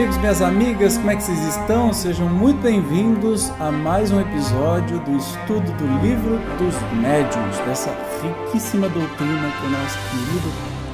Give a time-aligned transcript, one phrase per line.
[0.00, 1.92] Amigos, minhas amigas, como é que vocês estão?
[1.92, 8.88] Sejam muito bem-vindos a mais um episódio do estudo do livro dos médiuns, dessa riquíssima
[8.88, 10.52] doutrina que o nosso querido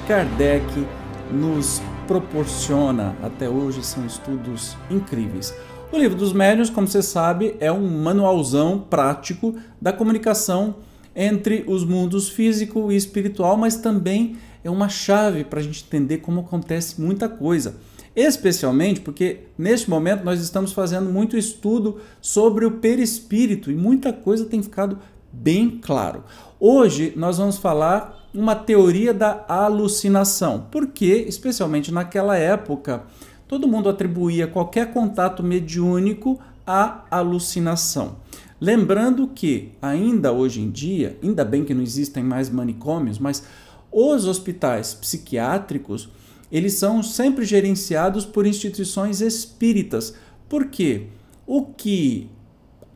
[0.08, 0.86] Kardec
[1.30, 3.14] nos proporciona.
[3.22, 5.54] Até hoje são estudos incríveis.
[5.92, 10.74] O livro dos médiuns, como você sabe, é um manualzão prático da comunicação
[11.14, 16.16] entre os mundos físico e espiritual, mas também é uma chave para a gente entender
[16.16, 17.76] como acontece muita coisa
[18.16, 24.46] especialmente porque neste momento nós estamos fazendo muito estudo sobre o perispírito e muita coisa
[24.46, 24.98] tem ficado
[25.30, 26.24] bem claro.
[26.58, 33.04] Hoje nós vamos falar uma teoria da alucinação, porque especialmente naquela época
[33.46, 38.16] todo mundo atribuía qualquer contato mediúnico à alucinação.
[38.58, 43.44] Lembrando que ainda hoje em dia, ainda bem que não existem mais manicômios, mas
[43.92, 46.08] os hospitais psiquiátricos
[46.50, 50.14] eles são sempre gerenciados por instituições espíritas.
[50.48, 51.06] Por quê?
[51.46, 52.30] O que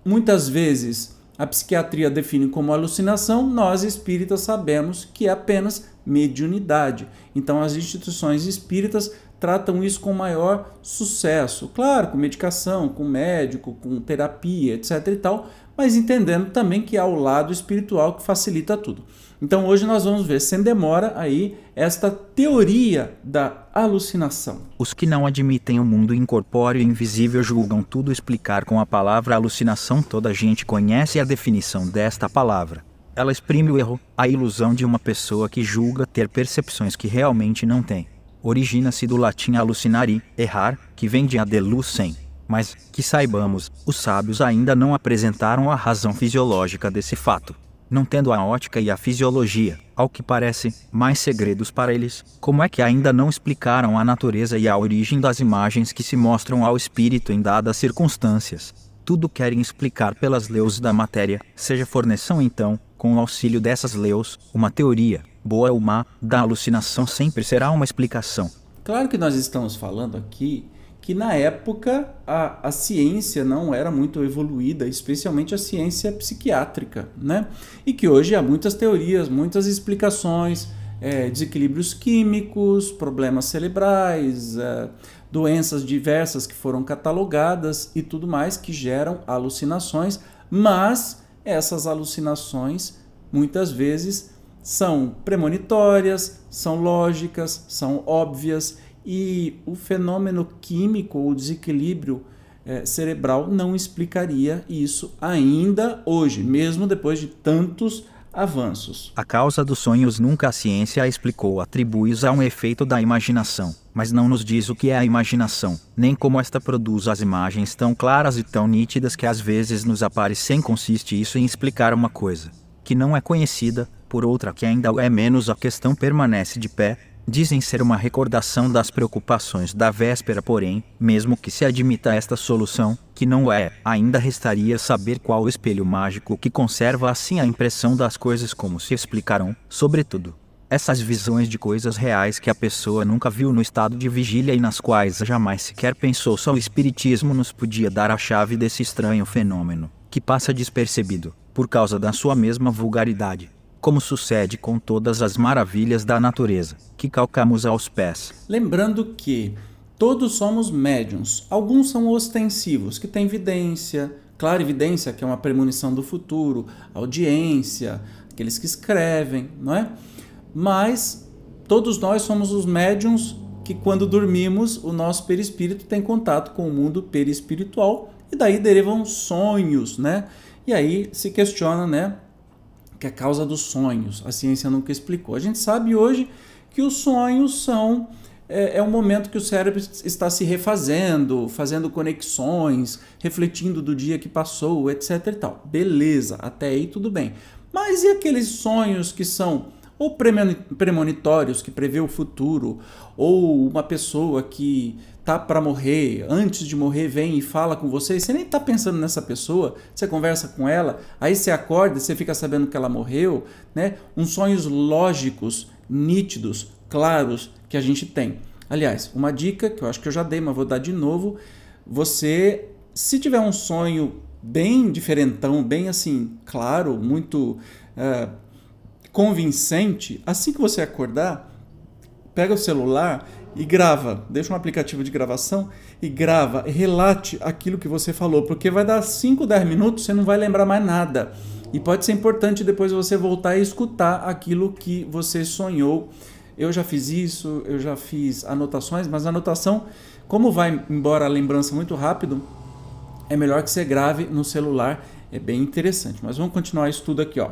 [0.04, 7.08] muitas vezes a psiquiatria define como alucinação, nós espíritas sabemos que é apenas mediunidade.
[7.34, 11.68] Então as instituições espíritas tratam isso com maior sucesso.
[11.68, 15.48] Claro, com medicação, com médico, com terapia, etc e tal,
[15.80, 19.02] mas entendendo também que há o lado espiritual que facilita tudo.
[19.40, 24.60] Então hoje nós vamos ver sem demora aí esta teoria da alucinação.
[24.78, 29.34] Os que não admitem o mundo incorpóreo e invisível julgam tudo explicar com a palavra
[29.34, 30.02] alucinação.
[30.02, 32.84] Toda a gente conhece a definição desta palavra.
[33.16, 37.64] Ela exprime o erro, a ilusão de uma pessoa que julga ter percepções que realmente
[37.64, 38.06] não tem.
[38.42, 42.14] Origina-se do latim alucinari, errar, que vem de adelucem.
[42.50, 47.54] Mas, que saibamos, os sábios ainda não apresentaram a razão fisiológica desse fato
[47.90, 52.62] não tendo a ótica e a fisiologia, ao que parece, mais segredos para eles, como
[52.62, 56.64] é que ainda não explicaram a natureza e a origem das imagens que se mostram
[56.64, 58.72] ao espírito em dadas circunstâncias?
[59.04, 64.38] Tudo querem explicar pelas leis da matéria, seja forneção então, com o auxílio dessas leis,
[64.54, 68.48] uma teoria, boa ou má, da alucinação sempre será uma explicação.
[68.84, 70.64] Claro que nós estamos falando aqui
[71.10, 77.48] que na época a, a ciência não era muito evoluída, especialmente a ciência psiquiátrica, né?
[77.84, 80.68] E que hoje há muitas teorias, muitas explicações,
[81.00, 84.88] é, desequilíbrios químicos, problemas cerebrais, é,
[85.32, 93.00] doenças diversas que foram catalogadas e tudo mais que geram alucinações, mas essas alucinações
[93.32, 94.30] muitas vezes
[94.62, 102.22] são premonitórias, são lógicas, são óbvias e o fenômeno químico ou desequilíbrio
[102.64, 109.12] é, cerebral não explicaria isso ainda hoje, mesmo depois de tantos avanços.
[109.16, 114.12] A causa dos sonhos nunca a ciência explicou, atribui-os a um efeito da imaginação, mas
[114.12, 117.94] não nos diz o que é a imaginação, nem como esta produz as imagens tão
[117.94, 120.62] claras e tão nítidas que às vezes nos aparecem.
[120.62, 122.50] Consiste isso em explicar uma coisa
[122.84, 126.98] que não é conhecida, por outra que ainda é menos a questão permanece de pé,
[127.30, 132.98] dizem ser uma recordação das preocupações da véspera, porém, mesmo que se admita esta solução,
[133.14, 137.96] que não é, ainda restaria saber qual o espelho mágico que conserva assim a impressão
[137.96, 140.34] das coisas como se explicarão, sobretudo,
[140.68, 144.60] essas visões de coisas reais que a pessoa nunca viu no estado de vigília e
[144.60, 146.36] nas quais jamais sequer pensou.
[146.36, 151.68] Só o Espiritismo nos podia dar a chave desse estranho fenômeno, que passa despercebido, por
[151.68, 153.50] causa da sua mesma vulgaridade
[153.80, 158.32] como sucede com todas as maravilhas da natureza, que calcamos aos pés.
[158.48, 159.54] Lembrando que
[159.98, 161.46] todos somos médiums.
[161.50, 168.00] Alguns são ostensivos, que têm evidência, clara evidência, que é uma premonição do futuro, audiência,
[168.30, 169.90] aqueles que escrevem, não é?
[170.54, 171.30] Mas
[171.68, 176.72] todos nós somos os médiums que quando dormimos, o nosso perispírito tem contato com o
[176.72, 180.28] mundo perispiritual e daí derivam sonhos, né?
[180.66, 182.16] E aí se questiona, né?
[183.00, 184.22] Que é a causa dos sonhos.
[184.26, 185.34] A ciência nunca explicou.
[185.34, 186.28] A gente sabe hoje
[186.70, 188.08] que os sonhos são
[188.46, 194.18] é, é um momento que o cérebro está se refazendo, fazendo conexões, refletindo do dia
[194.18, 195.62] que passou, etc e tal.
[195.64, 197.32] Beleza, até aí tudo bem.
[197.72, 199.68] Mas e aqueles sonhos que são
[200.00, 202.78] ou premonitórios, que prevê o futuro,
[203.18, 208.16] ou uma pessoa que tá para morrer, antes de morrer vem e fala com você,
[208.16, 212.16] e você nem tá pensando nessa pessoa, você conversa com ela, aí você acorda você
[212.16, 213.44] fica sabendo que ela morreu,
[213.74, 213.98] né?
[214.16, 218.38] Uns sonhos lógicos, nítidos, claros que a gente tem.
[218.70, 221.36] Aliás, uma dica que eu acho que eu já dei, mas vou dar de novo,
[221.86, 227.58] você se tiver um sonho bem diferentão, bem assim, claro, muito
[227.98, 228.30] uh,
[229.12, 231.50] convincente, assim que você acordar,
[232.34, 235.68] pega o celular e grava, deixa um aplicativo de gravação
[236.00, 240.24] e grava, relate aquilo que você falou, porque vai dar 5, 10 minutos, você não
[240.24, 241.32] vai lembrar mais nada.
[241.72, 246.08] E pode ser importante depois você voltar e escutar aquilo que você sonhou.
[246.58, 249.84] Eu já fiz isso, eu já fiz anotações, mas a anotação,
[250.26, 252.42] como vai embora a lembrança muito rápido,
[253.28, 256.18] é melhor que você grave no celular, é bem interessante.
[256.22, 257.50] Mas vamos continuar o estudo aqui, ó.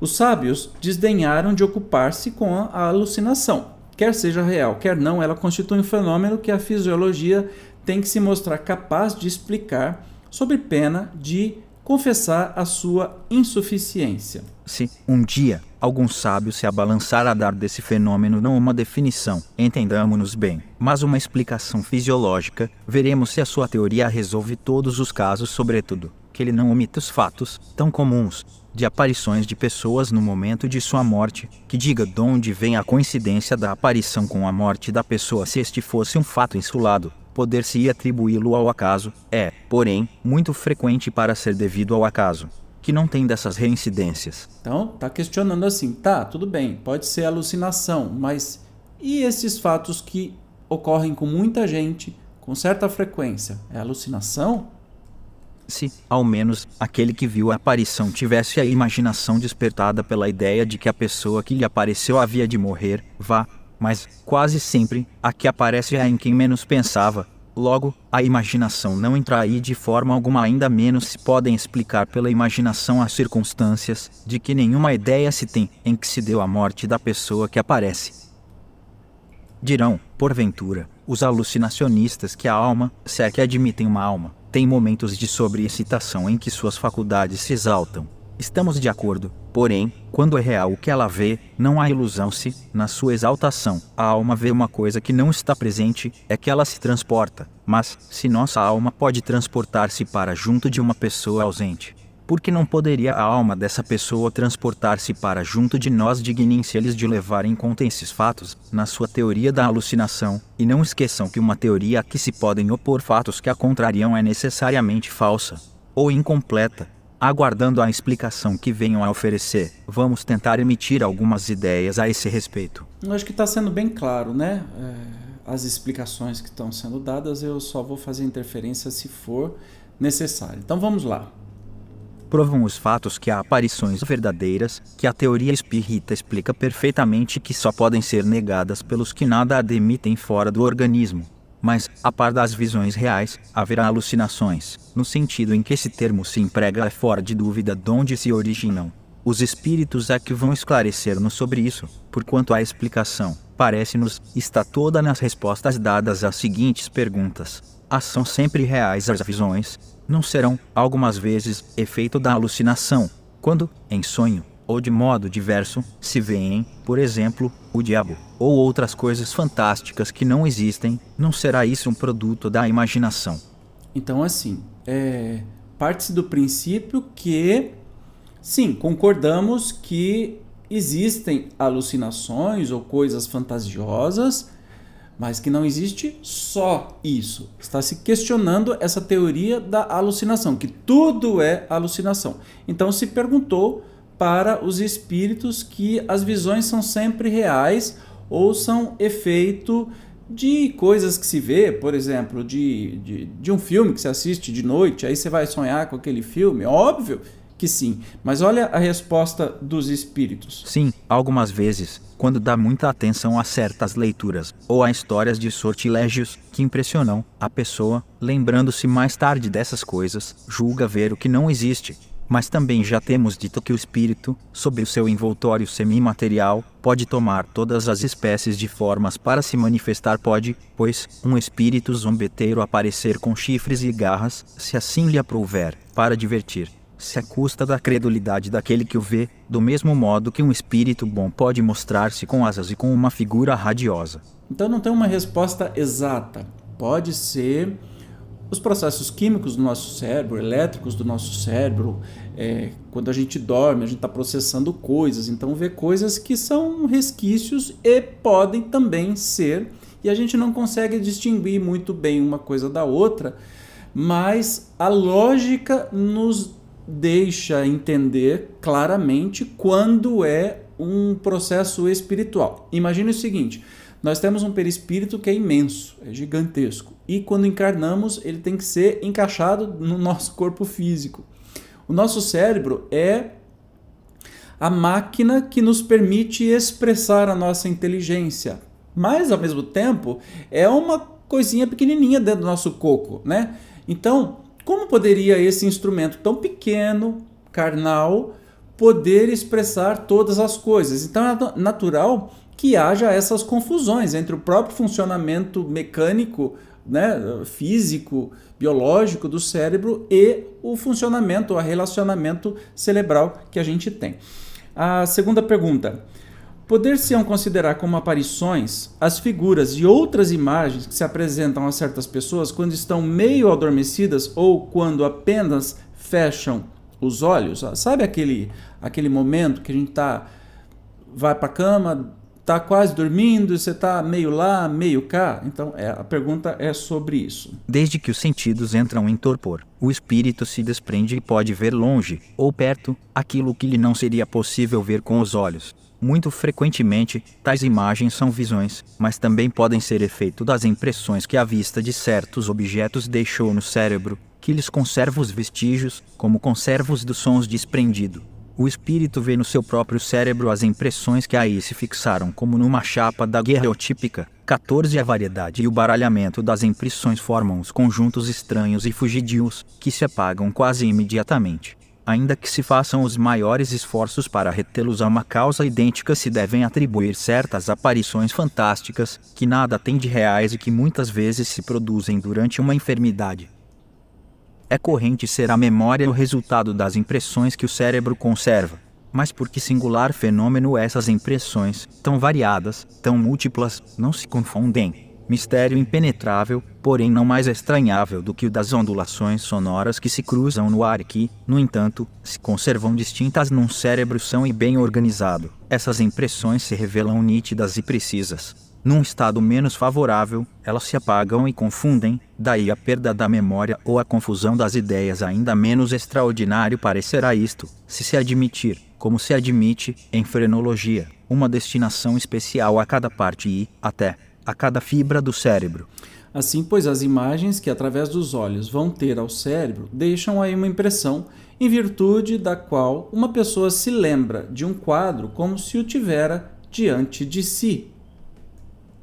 [0.00, 3.78] Os sábios desdenharam de ocupar-se com a alucinação.
[3.96, 7.50] Quer seja real, quer não, ela constitui um fenômeno que a fisiologia
[7.84, 14.44] tem que se mostrar capaz de explicar, sob pena de confessar a sua insuficiência.
[14.66, 20.34] Se, um dia, algum sábio se abalançar a dar desse fenômeno não uma definição, entendamos-nos
[20.34, 26.12] bem, mas uma explicação fisiológica, veremos se a sua teoria resolve todos os casos, sobretudo,
[26.38, 30.80] que ele não omite os fatos, tão comuns, de aparições de pessoas no momento de
[30.80, 35.02] sua morte, que diga de onde vem a coincidência da aparição com a morte da
[35.02, 41.10] pessoa se este fosse um fato insulado, poder-se atribuí-lo ao acaso, é, porém, muito frequente
[41.10, 42.48] para ser devido ao acaso,
[42.80, 44.48] que não tem dessas reincidências.
[44.60, 48.64] Então, tá questionando assim, tá, tudo bem, pode ser alucinação, mas
[49.00, 50.36] e esses fatos que
[50.68, 54.77] ocorrem com muita gente, com certa frequência, é alucinação?
[55.68, 60.78] Se, ao menos, aquele que viu a aparição tivesse a imaginação despertada pela ideia de
[60.78, 63.46] que a pessoa que lhe apareceu havia de morrer, vá,
[63.78, 67.28] mas, quase sempre, a que aparece é em quem menos pensava.
[67.54, 72.30] Logo, a imaginação não entra aí de forma alguma, ainda menos se podem explicar pela
[72.30, 76.86] imaginação as circunstâncias de que nenhuma ideia se tem em que se deu a morte
[76.86, 78.28] da pessoa que aparece.
[79.60, 85.16] Dirão, porventura, os alucinacionistas que a alma, se é que admitem uma alma, tem momentos
[85.16, 88.08] de sobreexcitação em que suas faculdades se exaltam.
[88.38, 92.86] Estamos de acordo, porém, quando é real o que ela vê, não há ilusão-se, na
[92.86, 96.78] sua exaltação, a alma vê uma coisa que não está presente, é que ela se
[96.78, 97.48] transporta.
[97.66, 101.96] Mas, se nossa alma pode transportar-se para junto de uma pessoa ausente,
[102.28, 106.94] por que não poderia a alma dessa pessoa transportar-se para junto de nós dignem-se eles
[106.94, 111.40] de levar em conta esses fatos, na sua teoria da alucinação, e não esqueçam que
[111.40, 115.58] uma teoria a que se podem opor fatos que a contrariam é necessariamente falsa,
[115.94, 116.86] ou incompleta.
[117.18, 122.86] Aguardando a explicação que venham a oferecer, vamos tentar emitir algumas ideias a esse respeito.
[123.02, 124.62] Eu acho que está sendo bem claro, né?
[124.78, 129.56] É, as explicações que estão sendo dadas, eu só vou fazer interferência se for
[129.98, 130.60] necessário.
[130.62, 131.32] Então vamos lá
[132.28, 137.72] provam os fatos que há aparições verdadeiras, que a teoria espírita explica perfeitamente que só
[137.72, 141.26] podem ser negadas pelos que nada admitem fora do organismo.
[141.60, 146.40] Mas, a par das visões reais, haverá alucinações, no sentido em que esse termo se
[146.40, 148.92] emprega é fora de dúvida de onde se originam.
[149.24, 155.18] Os espíritos é que vão esclarecer-nos sobre isso, porquanto a explicação, parece-nos, está toda nas
[155.18, 157.60] respostas dadas às seguintes perguntas.
[157.90, 163.10] As são sempre reais as visões, não serão, algumas vezes, efeito da alucinação,
[163.40, 168.94] quando, em sonho, ou de modo diverso, se veem, por exemplo, o diabo, ou outras
[168.94, 173.40] coisas fantásticas que não existem, não será isso um produto da imaginação.
[173.92, 175.42] Então, assim, é,
[175.76, 177.72] parte-se do princípio que,
[178.40, 184.50] sim, concordamos que existem alucinações ou coisas fantasiosas
[185.18, 187.50] mas que não existe só isso.
[187.58, 192.36] Está se questionando essa teoria da alucinação, que tudo é alucinação.
[192.68, 193.82] Então se perguntou
[194.16, 197.98] para os espíritos que as visões são sempre reais
[198.30, 199.88] ou são efeito
[200.30, 204.52] de coisas que se vê, por exemplo, de, de, de um filme que se assiste
[204.52, 206.64] de noite, aí você vai sonhar com aquele filme.
[206.64, 207.22] Óbvio
[207.58, 208.00] que sim.
[208.22, 210.62] Mas olha a resposta dos espíritos.
[210.64, 216.38] Sim, algumas vezes, quando dá muita atenção a certas leituras ou a histórias de sortilégios
[216.52, 221.96] que impressionam a pessoa, lembrando-se mais tarde dessas coisas, julga ver o que não existe.
[222.28, 227.46] Mas também já temos dito que o espírito, sob o seu envoltório semimaterial, pode tomar
[227.46, 233.34] todas as espécies de formas para se manifestar pode, pois, um espírito zombeteiro aparecer com
[233.34, 236.77] chifres e garras, se assim lhe aprouver, para divertir.
[236.98, 241.06] Se a custa da credulidade daquele que o vê, do mesmo modo que um espírito
[241.06, 244.20] bom pode mostrar-se com asas e com uma figura radiosa.
[244.50, 246.44] Então não tem uma resposta exata.
[246.76, 247.78] Pode ser
[248.50, 252.00] os processos químicos do nosso cérebro, elétricos do nosso cérebro,
[252.36, 256.86] é, quando a gente dorme, a gente está processando coisas, então vê coisas que são
[256.86, 259.70] resquícios e podem também ser,
[260.02, 263.36] e a gente não consegue distinguir muito bem uma coisa da outra,
[263.94, 266.58] mas a lógica nos
[266.90, 272.66] deixa entender claramente quando é um processo espiritual.
[272.72, 273.62] Imagine o seguinte:
[274.02, 276.94] nós temos um perispírito que é imenso, é gigantesco.
[277.06, 281.24] E quando encarnamos, ele tem que ser encaixado no nosso corpo físico.
[281.86, 283.32] O nosso cérebro é
[284.58, 288.60] a máquina que nos permite expressar a nossa inteligência.
[288.94, 290.18] Mas, ao mesmo tempo,
[290.50, 293.56] é uma coisinha pequenininha dentro do nosso coco, né?
[293.86, 298.34] Então, como poderia esse instrumento tão pequeno, carnal,
[298.76, 301.06] poder expressar todas as coisas?
[301.06, 309.26] Então, é natural que haja essas confusões entre o próprio funcionamento mecânico, né, físico, biológico
[309.26, 314.16] do cérebro e o funcionamento, o relacionamento cerebral que a gente tem.
[314.76, 316.04] A segunda pergunta.
[316.68, 322.52] Poder-se-ão considerar como aparições as figuras e outras imagens que se apresentam a certas pessoas
[322.52, 326.64] quando estão meio adormecidas ou quando apenas fecham
[327.00, 327.64] os olhos?
[327.72, 330.26] Sabe aquele, aquele momento que a gente tá,
[331.16, 335.42] vai para a cama, está quase dormindo, você está meio lá, meio cá?
[335.46, 337.58] Então, é, a pergunta é sobre isso.
[337.66, 342.20] Desde que os sentidos entram em torpor, o espírito se desprende e pode ver longe,
[342.36, 345.74] ou perto, aquilo que lhe não seria possível ver com os olhos.
[346.00, 351.42] Muito frequentemente, tais imagens são visões, mas também podem ser efeito das impressões que a
[351.42, 357.04] vista de certos objetos deixou no cérebro, que lhes conserva os vestígios, como conserva os
[357.04, 358.22] dos sons desprendido.
[358.60, 362.82] O espírito vê no seu próprio cérebro as impressões que aí se fixaram, como numa
[362.82, 364.26] chapa da guerreotípica.
[364.44, 369.92] 14 A variedade e o baralhamento das impressões formam os conjuntos estranhos e fugidios, que
[369.92, 371.77] se apagam quase imediatamente.
[372.08, 376.64] Ainda que se façam os maiores esforços para retê-los a uma causa idêntica, se devem
[376.64, 382.18] atribuir certas aparições fantásticas, que nada têm de reais e que muitas vezes se produzem
[382.18, 383.50] durante uma enfermidade.
[384.70, 388.80] É corrente ser a memória o resultado das impressões que o cérebro conserva.
[389.12, 395.07] Mas por que singular fenômeno essas impressões, tão variadas, tão múltiplas, não se confundem?
[395.28, 400.70] Mistério impenetrável, porém não mais estranhável do que o das ondulações sonoras que se cruzam
[400.70, 405.52] no ar e que, no entanto, se conservam distintas num cérebro são e bem organizado.
[405.68, 411.52] Essas impressões se revelam nítidas e precisas, num estado menos favorável, elas se apagam e
[411.52, 415.22] confundem, daí a perda da memória ou a confusão das ideias.
[415.22, 422.16] Ainda menos extraordinário parecerá isto, se se admitir, como se admite, em frenologia, uma destinação
[422.16, 424.16] especial a cada parte e, até,
[424.48, 425.86] a cada fibra do cérebro.
[426.32, 430.66] Assim, pois, as imagens que através dos olhos vão ter ao cérebro deixam aí uma
[430.66, 431.26] impressão,
[431.60, 436.50] em virtude da qual uma pessoa se lembra de um quadro como se o tivera
[436.70, 437.90] diante de si.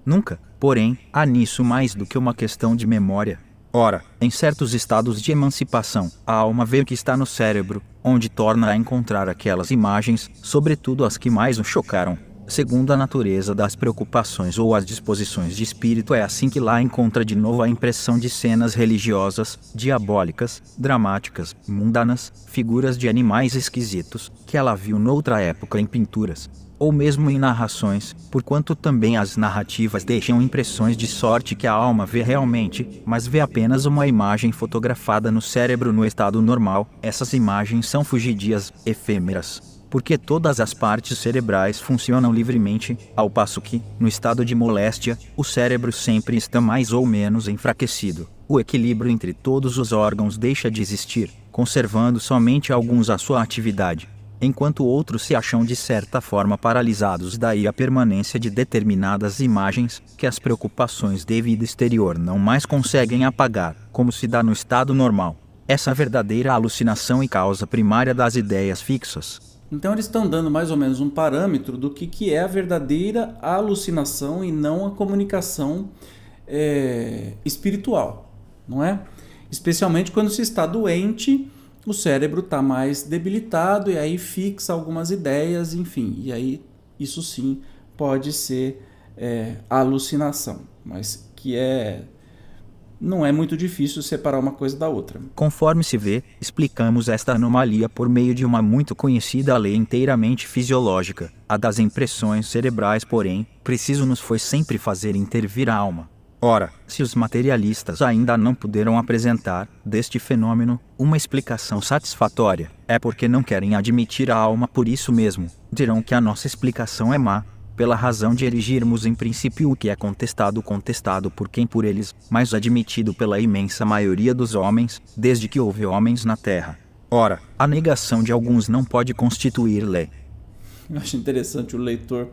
[0.04, 3.40] Nunca, porém, há nisso mais do que uma questão de memória.
[3.72, 8.30] Ora, em certos estados de emancipação, a alma vê o que está no cérebro, onde
[8.30, 12.18] torna a encontrar aquelas imagens, sobretudo as que mais o chocaram.
[12.48, 17.26] Segundo a natureza das preocupações ou as disposições de espírito, é assim que lá encontra
[17.26, 24.58] de novo a impressão de cenas religiosas, diabólicas, dramáticas, mundanas, figuras de animais esquisitos, que
[24.58, 26.48] ela viu noutra época em pinturas,
[26.78, 32.06] ou mesmo em narrações, porquanto também as narrativas deixam impressões de sorte que a alma
[32.06, 36.88] vê realmente, mas vê apenas uma imagem fotografada no cérebro no estado normal.
[37.02, 43.82] Essas imagens são fugidias, efêmeras, porque todas as partes cerebrais funcionam livremente, ao passo que,
[44.00, 48.28] no estado de moléstia, o cérebro sempre está mais ou menos enfraquecido.
[48.48, 54.08] O equilíbrio entre todos os órgãos deixa de existir, conservando somente alguns a sua atividade
[54.42, 57.38] enquanto outros se acham de certa forma paralisados.
[57.38, 63.26] Daí a permanência de determinadas imagens que as preocupações de vida exterior não mais conseguem
[63.26, 65.38] apagar, como se dá no estado normal.
[65.68, 69.55] Essa verdadeira alucinação e causa primária das ideias fixas.
[69.72, 73.38] Então eles estão dando mais ou menos um parâmetro do que, que é a verdadeira
[73.42, 75.90] alucinação e não a comunicação
[76.48, 78.32] é, espiritual,
[78.68, 79.02] não é?
[79.50, 81.50] Especialmente quando se está doente
[81.86, 86.16] o cérebro está mais debilitado e aí fixa algumas ideias, enfim.
[86.18, 86.62] E aí
[87.00, 87.62] isso sim
[87.96, 88.84] pode ser
[89.16, 92.04] é, alucinação, mas que é
[93.00, 95.20] não é muito difícil separar uma coisa da outra.
[95.36, 101.32] Conforme se vê, explicamos esta anomalia por meio de uma muito conhecida lei inteiramente fisiológica,
[101.48, 106.10] a das impressões cerebrais, porém, preciso nos foi sempre fazer intervir a alma.
[106.42, 113.28] Ora, se os materialistas ainda não puderam apresentar, deste fenômeno, uma explicação satisfatória, é porque
[113.28, 115.50] não querem admitir a alma por isso mesmo.
[115.72, 117.44] Dirão que a nossa explicação é má,
[117.76, 122.14] pela razão de erigirmos em princípio o que é contestado contestado por quem por eles,
[122.30, 126.78] mas admitido pela imensa maioria dos homens, desde que houve homens na terra.
[127.10, 130.10] Ora, a negação de alguns não pode constituir lei.
[130.90, 132.30] Eu acho interessante o leitor.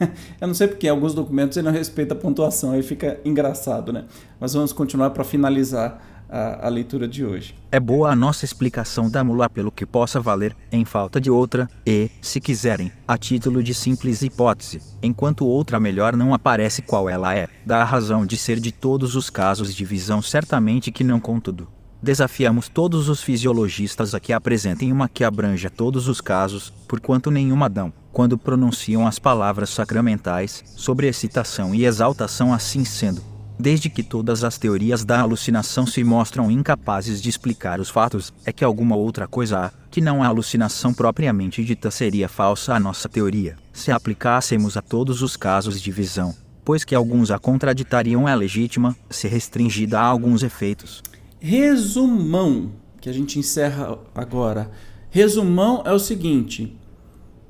[0.40, 3.92] Eu não sei porque em alguns documentos ele não respeita a pontuação, aí fica engraçado,
[3.92, 4.04] né?
[4.40, 7.54] Mas vamos continuar para finalizar a, a, leitura de hoje.
[7.70, 11.68] É boa a nossa explicação da mula pelo que possa valer, em falta de outra,
[11.86, 17.36] e, se quiserem, a título de simples hipótese, enquanto outra melhor não aparece qual ela
[17.36, 21.20] é, dá a razão de ser de todos os casos de visão certamente que não
[21.20, 21.68] contudo.
[22.02, 27.68] Desafiamos todos os fisiologistas a que apresentem uma que abranja todos os casos, porquanto nenhuma
[27.68, 33.22] dão, quando pronunciam as palavras sacramentais, sobre excitação e exaltação assim sendo,
[33.62, 38.52] Desde que todas as teorias da alucinação se mostram incapazes de explicar os fatos, é
[38.52, 43.08] que alguma outra coisa há, que não a alucinação propriamente dita seria falsa à nossa
[43.08, 48.34] teoria, se aplicássemos a todos os casos de visão, pois que alguns a contraditariam é
[48.34, 51.00] legítima, se restringida a alguns efeitos.
[51.38, 54.72] Resumão, que a gente encerra agora.
[55.08, 56.76] Resumão é o seguinte: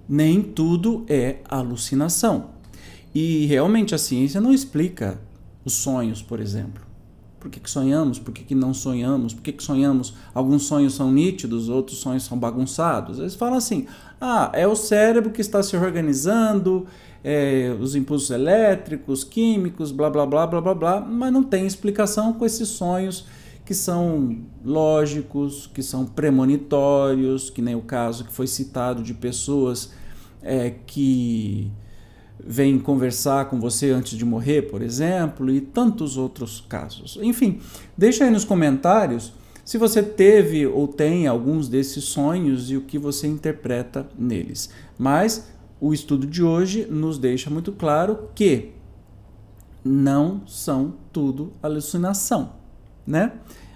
[0.06, 2.50] nem tudo é alucinação.
[3.14, 5.18] E realmente a ciência não explica
[5.64, 6.82] os sonhos, por exemplo.
[7.38, 8.20] Por que, que sonhamos?
[8.20, 9.34] Por que, que não sonhamos?
[9.34, 10.14] Por que, que sonhamos?
[10.32, 13.18] Alguns sonhos são nítidos, outros sonhos são bagunçados.
[13.18, 13.86] Eles falam assim:
[14.20, 16.86] ah, é o cérebro que está se organizando,
[17.24, 22.32] é, os impulsos elétricos, químicos, blá blá blá blá blá blá, mas não tem explicação
[22.32, 23.26] com esses sonhos
[23.64, 29.92] que são lógicos, que são premonitórios, que nem o caso que foi citado de pessoas
[30.42, 31.70] é, que
[32.46, 37.18] vem conversar com você antes de morrer, por exemplo, e tantos outros casos.
[37.22, 37.60] Enfim,
[37.96, 39.32] deixa aí nos comentários
[39.64, 44.70] se você teve ou tem alguns desses sonhos e o que você interpreta neles.
[44.98, 45.48] Mas
[45.80, 48.72] o estudo de hoje nos deixa muito claro que
[49.84, 52.54] não são tudo alucinação,
[53.06, 53.32] né?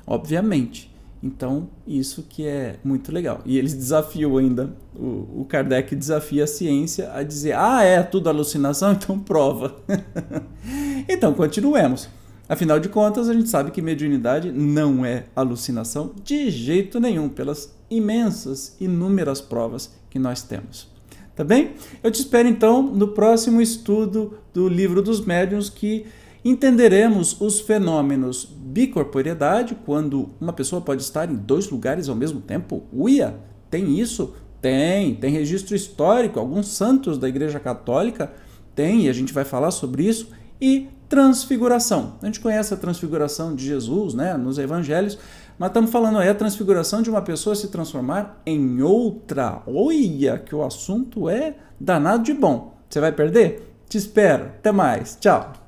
[0.07, 0.96] Obviamente.
[1.23, 3.41] Então, isso que é muito legal.
[3.45, 8.29] E eles desafiam ainda, o, o Kardec desafia a ciência a dizer: ah, é tudo
[8.29, 8.93] alucinação?
[8.97, 9.77] Então prova.
[11.09, 12.09] então, continuemos.
[12.49, 17.75] Afinal de contas, a gente sabe que mediunidade não é alucinação de jeito nenhum, pelas
[17.91, 20.89] imensas, inúmeras provas que nós temos.
[21.35, 21.73] Tá bem?
[22.03, 26.07] Eu te espero então no próximo estudo do Livro dos Médiuns que
[26.49, 32.83] entenderemos os fenômenos bicorporeidade, quando uma pessoa pode estar em dois lugares ao mesmo tempo.
[32.93, 33.37] Uia,
[33.71, 34.35] tem isso?
[34.61, 38.33] Tem, tem registro histórico, alguns santos da Igreja Católica
[38.75, 40.29] tem, e a gente vai falar sobre isso.
[40.61, 42.15] E transfiguração.
[42.21, 45.19] A gente conhece a transfiguração de Jesus, né, nos evangelhos,
[45.59, 49.63] mas estamos falando aí a transfiguração de uma pessoa se transformar em outra.
[49.67, 52.77] Olha, que o assunto é danado de bom.
[52.89, 53.75] Você vai perder?
[53.89, 54.45] Te espero.
[54.45, 55.17] Até mais.
[55.19, 55.66] Tchau.